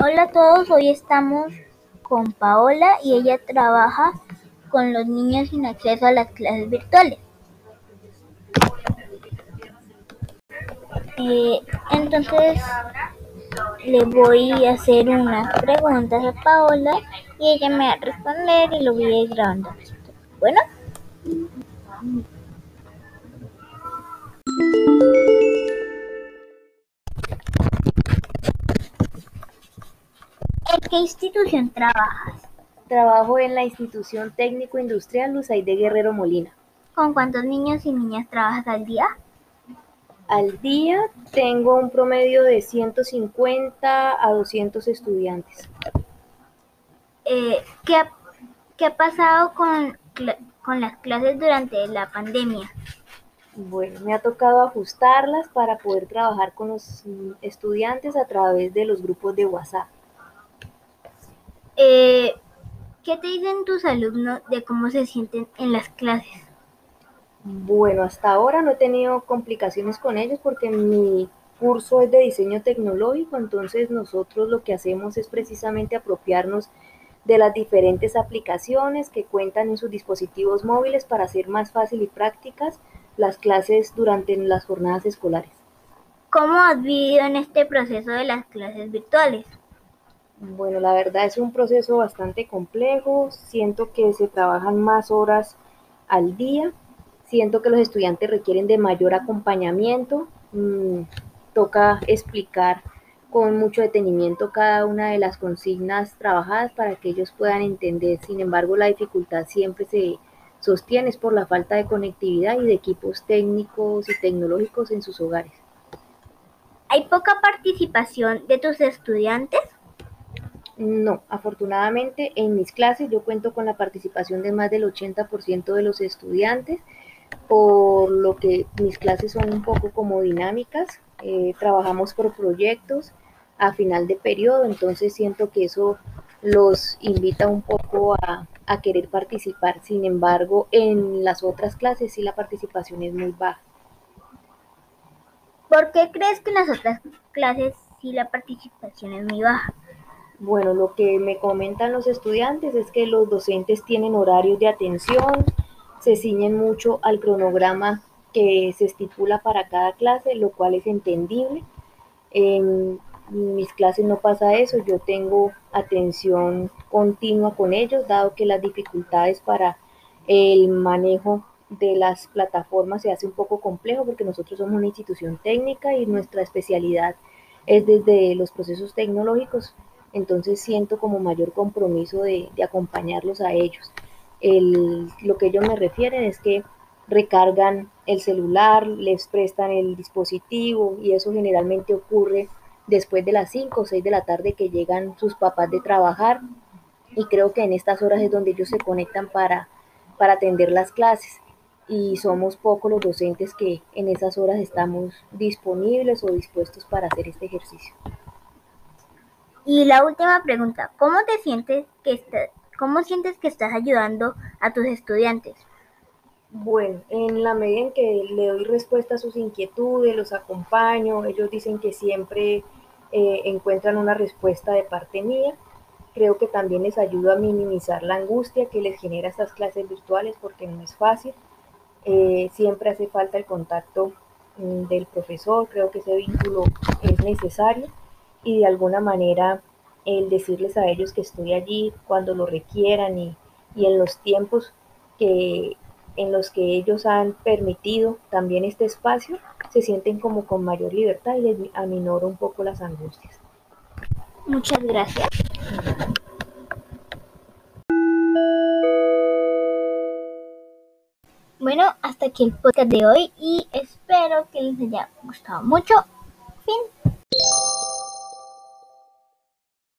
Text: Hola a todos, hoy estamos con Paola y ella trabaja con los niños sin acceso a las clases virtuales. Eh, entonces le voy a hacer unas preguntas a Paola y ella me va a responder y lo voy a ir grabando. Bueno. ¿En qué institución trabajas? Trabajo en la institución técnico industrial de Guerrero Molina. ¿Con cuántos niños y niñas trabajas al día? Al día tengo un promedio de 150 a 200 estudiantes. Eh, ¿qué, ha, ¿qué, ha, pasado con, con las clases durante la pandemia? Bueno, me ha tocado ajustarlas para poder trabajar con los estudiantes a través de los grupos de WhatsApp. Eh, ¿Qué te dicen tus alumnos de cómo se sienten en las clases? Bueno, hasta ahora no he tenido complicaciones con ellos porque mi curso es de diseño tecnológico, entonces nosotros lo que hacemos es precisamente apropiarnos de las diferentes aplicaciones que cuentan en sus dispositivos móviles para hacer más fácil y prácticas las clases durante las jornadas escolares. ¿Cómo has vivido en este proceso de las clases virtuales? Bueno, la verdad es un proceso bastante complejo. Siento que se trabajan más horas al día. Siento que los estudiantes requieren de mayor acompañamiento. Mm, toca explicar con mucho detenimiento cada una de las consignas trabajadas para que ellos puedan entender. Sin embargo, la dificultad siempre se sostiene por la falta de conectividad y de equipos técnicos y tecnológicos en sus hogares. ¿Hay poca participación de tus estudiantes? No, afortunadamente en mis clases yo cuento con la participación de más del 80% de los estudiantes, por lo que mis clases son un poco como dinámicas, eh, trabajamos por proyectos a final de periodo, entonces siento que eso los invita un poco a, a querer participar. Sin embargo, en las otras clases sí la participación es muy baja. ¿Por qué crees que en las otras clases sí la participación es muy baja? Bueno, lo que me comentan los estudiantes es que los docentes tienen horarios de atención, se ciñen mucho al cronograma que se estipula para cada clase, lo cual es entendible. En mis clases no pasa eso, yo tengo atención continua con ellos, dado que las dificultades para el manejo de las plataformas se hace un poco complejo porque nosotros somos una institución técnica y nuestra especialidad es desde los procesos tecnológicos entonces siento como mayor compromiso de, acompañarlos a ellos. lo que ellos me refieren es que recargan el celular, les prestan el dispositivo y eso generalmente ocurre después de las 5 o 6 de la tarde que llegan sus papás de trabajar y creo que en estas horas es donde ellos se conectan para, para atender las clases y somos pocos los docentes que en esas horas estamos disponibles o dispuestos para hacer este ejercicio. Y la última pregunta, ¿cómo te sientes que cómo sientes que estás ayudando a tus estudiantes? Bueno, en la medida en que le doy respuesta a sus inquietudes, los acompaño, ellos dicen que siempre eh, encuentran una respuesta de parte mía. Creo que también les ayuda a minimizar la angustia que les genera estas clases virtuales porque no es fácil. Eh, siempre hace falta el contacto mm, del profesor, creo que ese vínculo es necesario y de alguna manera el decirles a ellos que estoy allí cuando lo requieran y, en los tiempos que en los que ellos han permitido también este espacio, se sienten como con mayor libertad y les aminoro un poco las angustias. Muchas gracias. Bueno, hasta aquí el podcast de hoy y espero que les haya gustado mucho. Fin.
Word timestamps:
Hola 0.00 0.22
a 0.22 0.28
todos, 0.28 0.70
hoy 0.70 0.90
estamos 0.90 1.52
con 2.02 2.30
Paola 2.30 2.98
y 3.02 3.14
ella 3.14 3.36
trabaja 3.44 4.12
con 4.70 4.92
los 4.92 5.06
niños 5.06 5.48
sin 5.48 5.66
acceso 5.66 6.06
a 6.06 6.12
las 6.12 6.28
clases 6.28 6.70
virtuales. 6.70 7.18
Eh, 11.16 11.60
entonces 11.90 12.62
le 13.84 14.04
voy 14.04 14.64
a 14.66 14.74
hacer 14.74 15.08
unas 15.08 15.52
preguntas 15.60 16.24
a 16.24 16.42
Paola 16.44 16.92
y 17.40 17.54
ella 17.54 17.68
me 17.68 17.88
va 17.88 17.92
a 17.94 17.96
responder 17.96 18.72
y 18.74 18.84
lo 18.84 18.92
voy 18.92 19.04
a 19.04 19.18
ir 19.22 19.30
grabando. 19.30 19.70
Bueno. 20.38 20.60
¿En 30.70 30.80
qué 30.80 30.96
institución 30.96 31.70
trabajas? 31.70 32.46
Trabajo 32.88 33.38
en 33.38 33.54
la 33.54 33.64
institución 33.64 34.34
técnico 34.36 34.78
industrial 34.78 35.32
de 35.40 35.76
Guerrero 35.76 36.12
Molina. 36.12 36.54
¿Con 36.94 37.14
cuántos 37.14 37.44
niños 37.44 37.86
y 37.86 37.92
niñas 37.92 38.28
trabajas 38.28 38.66
al 38.66 38.84
día? 38.84 39.06
Al 40.26 40.60
día 40.60 41.00
tengo 41.32 41.76
un 41.76 41.88
promedio 41.88 42.42
de 42.42 42.60
150 42.60 44.22
a 44.22 44.30
200 44.30 44.88
estudiantes. 44.88 45.70
Eh, 47.24 47.62
¿qué, 47.86 47.96
ha, 47.96 48.12
¿qué, 48.76 48.86
ha, 48.86 48.94
pasado 48.94 49.54
con, 49.54 49.96
con 50.62 50.80
las 50.82 50.98
clases 50.98 51.38
durante 51.38 51.86
la 51.86 52.10
pandemia? 52.10 52.70
Bueno, 53.56 54.00
me 54.00 54.12
ha 54.12 54.18
tocado 54.18 54.66
ajustarlas 54.66 55.48
para 55.48 55.78
poder 55.78 56.06
trabajar 56.06 56.52
con 56.52 56.68
los 56.68 57.04
estudiantes 57.40 58.16
a 58.16 58.26
través 58.26 58.74
de 58.74 58.84
los 58.84 59.00
grupos 59.00 59.34
de 59.34 59.46
WhatsApp. 59.46 59.88
Eh, 61.80 62.34
¿Qué 63.04 63.16
te 63.16 63.28
dicen 63.28 63.64
tus 63.64 63.84
alumnos 63.84 64.40
de 64.50 64.64
cómo 64.64 64.90
se 64.90 65.06
sienten 65.06 65.46
en 65.58 65.72
las 65.72 65.88
clases? 65.90 66.42
Bueno, 67.44 68.02
hasta 68.02 68.32
ahora 68.32 68.62
no 68.62 68.72
he 68.72 68.76
tenido 68.76 69.20
complicaciones 69.22 69.98
con 69.98 70.18
ellos 70.18 70.40
porque 70.42 70.70
mi 70.70 71.30
curso 71.60 72.00
es 72.00 72.10
de 72.10 72.18
diseño 72.18 72.62
tecnológico, 72.62 73.36
entonces 73.36 73.90
nosotros 73.90 74.48
lo 74.48 74.64
que 74.64 74.74
hacemos 74.74 75.16
es 75.16 75.28
precisamente 75.28 75.94
apropiarnos 75.94 76.68
de 77.24 77.38
las 77.38 77.54
diferentes 77.54 78.16
aplicaciones 78.16 79.08
que 79.08 79.24
cuentan 79.24 79.70
en 79.70 79.76
sus 79.76 79.90
dispositivos 79.90 80.64
móviles 80.64 81.04
para 81.04 81.24
hacer 81.24 81.48
más 81.48 81.70
fácil 81.70 82.02
y 82.02 82.08
prácticas 82.08 82.80
las 83.16 83.38
clases 83.38 83.94
durante 83.94 84.36
las 84.36 84.64
jornadas 84.64 85.06
escolares. 85.06 85.52
¿Cómo 86.30 86.54
has 86.54 86.82
vivido 86.82 87.24
en 87.24 87.36
este 87.36 87.66
proceso 87.66 88.10
de 88.10 88.24
las 88.24 88.46
clases 88.46 88.90
virtuales? 88.90 89.46
Bueno, 90.40 90.78
la 90.78 90.92
verdad 90.92 91.26
es 91.26 91.36
un 91.36 91.52
proceso 91.52 91.96
bastante 91.96 92.46
complejo. 92.46 93.30
Siento 93.30 93.92
que 93.92 94.12
se 94.12 94.28
trabajan 94.28 94.80
más 94.80 95.10
horas 95.10 95.56
al 96.06 96.36
día. 96.36 96.72
Siento 97.26 97.60
que 97.60 97.70
los 97.70 97.80
estudiantes 97.80 98.30
requieren 98.30 98.68
de 98.68 98.78
mayor 98.78 99.14
acompañamiento. 99.14 100.28
Mm, 100.52 101.02
toca 101.54 101.98
explicar 102.06 102.82
con 103.30 103.58
mucho 103.58 103.82
detenimiento 103.82 104.52
cada 104.52 104.86
una 104.86 105.10
de 105.10 105.18
las 105.18 105.36
consignas 105.36 106.16
trabajadas 106.18 106.72
para 106.72 106.94
que 106.94 107.10
ellos 107.10 107.34
puedan 107.36 107.62
entender. 107.62 108.20
Sin 108.24 108.40
embargo, 108.40 108.76
la 108.76 108.86
dificultad 108.86 109.46
siempre 109.46 109.86
se 109.86 110.18
sostiene 110.60 111.10
por 111.20 111.32
la 111.32 111.46
falta 111.46 111.74
de 111.74 111.86
conectividad 111.86 112.58
y 112.60 112.64
de 112.64 112.74
equipos 112.74 113.24
técnicos 113.26 114.08
y 114.08 114.20
tecnológicos 114.20 114.92
en 114.92 115.02
sus 115.02 115.20
hogares. 115.20 115.52
¿Hay 116.88 117.08
poca 117.08 117.38
participación 117.42 118.46
de 118.46 118.58
tus 118.58 118.80
estudiantes? 118.80 119.60
No, 120.78 121.24
afortunadamente 121.28 122.30
en 122.36 122.54
mis 122.54 122.70
clases 122.70 123.10
yo 123.10 123.24
cuento 123.24 123.52
con 123.52 123.66
la 123.66 123.76
participación 123.76 124.42
de 124.42 124.52
más 124.52 124.70
del 124.70 124.84
80% 124.84 125.74
de 125.74 125.82
los 125.82 126.00
estudiantes, 126.00 126.78
por 127.48 128.08
lo 128.10 128.36
que 128.36 128.66
mis 128.80 128.96
clases 128.96 129.32
son 129.32 129.52
un 129.52 129.62
poco 129.64 129.90
como 129.90 130.22
dinámicas, 130.22 131.00
eh, 131.24 131.52
trabajamos 131.58 132.14
por 132.14 132.32
proyectos 132.32 133.12
a 133.58 133.72
final 133.72 134.06
de 134.06 134.14
periodo, 134.14 134.64
entonces 134.66 135.12
siento 135.12 135.50
que 135.50 135.64
eso 135.64 135.98
los 136.42 136.96
invita 137.00 137.48
un 137.48 137.62
poco 137.62 138.14
a, 138.14 138.46
a 138.66 138.80
querer 138.80 139.08
participar. 139.08 139.82
Sin 139.82 140.04
embargo, 140.04 140.68
en 140.70 141.24
las 141.24 141.42
otras 141.42 141.74
clases 141.74 142.12
sí 142.12 142.22
la 142.22 142.36
participación 142.36 143.02
es 143.02 143.12
muy 143.12 143.32
baja. 143.32 143.60
¿Por 145.68 145.90
qué 145.90 146.10
crees 146.12 146.38
que 146.38 146.50
en 146.50 146.54
las 146.54 146.78
otras 146.78 147.00
clases 147.32 147.74
sí 148.00 148.12
la 148.12 148.30
participación 148.30 149.12
es 149.14 149.24
muy 149.24 149.42
baja? 149.42 149.74
Bueno, 150.40 150.72
lo 150.72 150.94
que 150.94 151.18
me 151.18 151.38
comentan 151.38 151.92
los 151.92 152.06
estudiantes 152.06 152.76
es 152.76 152.92
que 152.92 153.06
los 153.08 153.28
docentes 153.28 153.84
tienen 153.84 154.14
horarios 154.14 154.60
de 154.60 154.68
atención, 154.68 155.44
se 156.00 156.14
ciñen 156.14 156.56
mucho 156.56 157.00
al 157.02 157.18
cronograma 157.18 158.02
que 158.32 158.72
se 158.76 158.84
estipula 158.84 159.42
para 159.42 159.68
cada 159.68 159.94
clase, 159.94 160.36
lo 160.36 160.50
cual 160.50 160.74
es 160.74 160.86
entendible. 160.86 161.64
En 162.30 163.00
mis 163.30 163.72
clases 163.72 164.04
no 164.04 164.18
pasa 164.18 164.54
eso, 164.54 164.78
yo 164.86 165.00
tengo 165.00 165.50
atención 165.72 166.70
continua 166.88 167.56
con 167.56 167.74
ellos, 167.74 168.06
dado 168.06 168.36
que 168.36 168.46
las 168.46 168.62
dificultades 168.62 169.40
para 169.40 169.76
el 170.28 170.68
manejo 170.68 171.44
de 171.68 171.96
las 171.96 172.28
plataformas 172.28 173.02
se 173.02 173.10
hace 173.10 173.26
un 173.26 173.32
poco 173.32 173.60
complejo 173.60 174.04
porque 174.04 174.24
nosotros 174.24 174.58
somos 174.58 174.74
una 174.74 174.86
institución 174.86 175.38
técnica 175.42 175.94
y 175.94 176.06
nuestra 176.06 176.42
especialidad 176.42 177.16
es 177.66 177.84
desde 177.84 178.34
los 178.36 178.52
procesos 178.52 178.94
tecnológicos 178.94 179.74
entonces 180.12 180.60
siento 180.60 180.98
como 180.98 181.18
mayor 181.18 181.52
compromiso 181.52 182.22
de, 182.22 182.50
acompañarlos 182.62 183.40
a 183.40 183.52
ellos. 183.52 183.92
lo 184.40 185.36
que 185.36 185.46
ellos 185.46 185.66
me 185.66 185.76
refieren 185.76 186.24
es 186.24 186.38
que 186.38 186.62
recargan 187.08 187.90
el 188.06 188.20
celular, 188.20 188.86
les 188.86 189.26
prestan 189.28 189.70
el 189.70 189.96
dispositivo 189.96 190.96
y 191.00 191.12
eso 191.12 191.32
generalmente 191.32 191.94
ocurre 191.94 192.48
después 192.86 193.24
de 193.24 193.32
las 193.32 193.50
5 193.50 193.80
o 193.80 193.84
6 193.84 194.04
de 194.04 194.10
la 194.10 194.24
tarde 194.24 194.52
que 194.52 194.70
llegan 194.70 195.18
sus 195.18 195.34
papás 195.34 195.70
de 195.70 195.80
trabajar 195.80 196.40
y 197.16 197.24
creo 197.24 197.52
que 197.52 197.64
en 197.64 197.72
estas 197.72 198.02
horas 198.02 198.20
es 198.20 198.30
donde 198.30 198.50
ellos 198.50 198.68
se 198.68 198.78
conectan 198.78 199.28
para, 199.28 199.68
para 200.18 200.34
atender 200.34 200.70
las 200.70 200.92
clases 200.92 201.40
y 201.88 202.16
somos 202.18 202.56
pocos 202.56 202.90
los 202.90 203.00
docentes 203.00 203.54
que 203.54 203.82
en 203.94 204.08
esas 204.08 204.36
horas 204.36 204.58
estamos 204.58 205.14
disponibles 205.32 206.22
o 206.22 206.28
dispuestos 206.28 206.84
para 206.84 207.06
hacer 207.06 207.28
este 207.28 207.46
ejercicio. 207.46 207.94
Y 209.70 209.84
la 209.84 210.02
última 210.02 210.42
pregunta, 210.42 210.92
¿cómo 210.98 211.18
te 211.26 211.42
sientes 211.42 211.84
que 212.02 212.24
cómo 212.78 213.02
sientes 213.02 213.36
que 213.36 213.48
estás 213.48 213.74
ayudando 213.74 214.34
a 214.60 214.72
tus 214.72 214.86
estudiantes? 214.86 215.56
Bueno, 216.50 217.02
en 217.10 217.42
la 217.42 217.52
medida 217.52 217.80
en 217.80 217.92
que 217.92 218.24
le 218.30 218.46
doy 218.46 218.64
respuesta 218.64 219.16
a 219.16 219.18
sus 219.18 219.36
inquietudes, 219.36 220.16
los 220.16 220.32
acompaño, 220.32 221.22
ellos 221.26 221.50
dicen 221.50 221.78
que 221.80 221.92
siempre 221.92 222.64
eh, 223.12 223.42
encuentran 223.44 223.98
una 223.98 224.14
respuesta 224.14 224.72
de 224.72 224.84
parte 224.84 225.20
mía. 225.20 225.54
Creo 226.14 226.38
que 226.38 226.46
también 226.46 226.84
les 226.84 226.96
ayuda 226.96 227.34
a 227.34 227.38
minimizar 227.38 228.02
la 228.02 228.14
angustia 228.14 228.70
que 228.70 228.80
les 228.80 228.98
genera 228.98 229.28
estas 229.28 229.52
clases 229.52 229.86
virtuales 229.86 230.34
porque 230.40 230.66
no 230.66 230.82
es 230.82 230.96
fácil. 230.96 231.34
Eh, 232.06 232.48
siempre 232.54 232.88
hace 232.88 233.06
falta 233.06 233.36
el 233.36 233.44
contacto 233.44 234.12
mm, 234.56 234.84
del 234.84 235.04
profesor, 235.04 235.68
creo 235.68 235.90
que 235.90 235.98
ese 235.98 236.16
vínculo 236.16 236.64
es 237.02 237.22
necesario 237.22 237.88
y 238.44 238.58
de 238.58 238.66
alguna 238.66 239.00
manera 239.00 239.62
el 240.04 240.30
decirles 240.30 240.76
a 240.76 240.86
ellos 240.86 241.12
que 241.12 241.20
estoy 241.20 241.52
allí 241.52 241.92
cuando 242.06 242.34
lo 242.34 242.46
requieran 242.46 243.18
y, 243.18 243.36
en 243.76 243.98
los 243.98 244.18
tiempos 244.18 244.72
que 245.18 245.76
en 246.16 246.32
los 246.32 246.50
que 246.50 246.62
ellos 246.62 247.06
han 247.06 247.34
permitido 247.44 248.18
también 248.28 248.64
este 248.64 248.84
espacio, 248.84 249.38
se 249.70 249.82
sienten 249.82 250.18
como 250.18 250.46
con 250.46 250.64
mayor 250.64 250.92
libertad 250.92 251.36
y 251.36 251.42
les 251.42 251.56
aminoro 251.74 252.26
un 252.26 252.36
poco 252.36 252.64
las 252.64 252.82
angustias. 252.82 253.38
Muchas 254.46 254.82
gracias. 254.82 255.28
Bueno, 261.60 261.84
hasta 262.02 262.26
aquí 262.26 262.44
el 262.44 262.52
podcast 262.52 262.88
de 262.88 263.06
hoy 263.06 263.32
y 263.36 263.68
espero 263.72 264.48
que 264.50 264.62
les 264.62 264.80
haya 264.80 265.10
gustado 265.22 265.62
mucho. 265.62 265.94
Fin. 266.64 266.97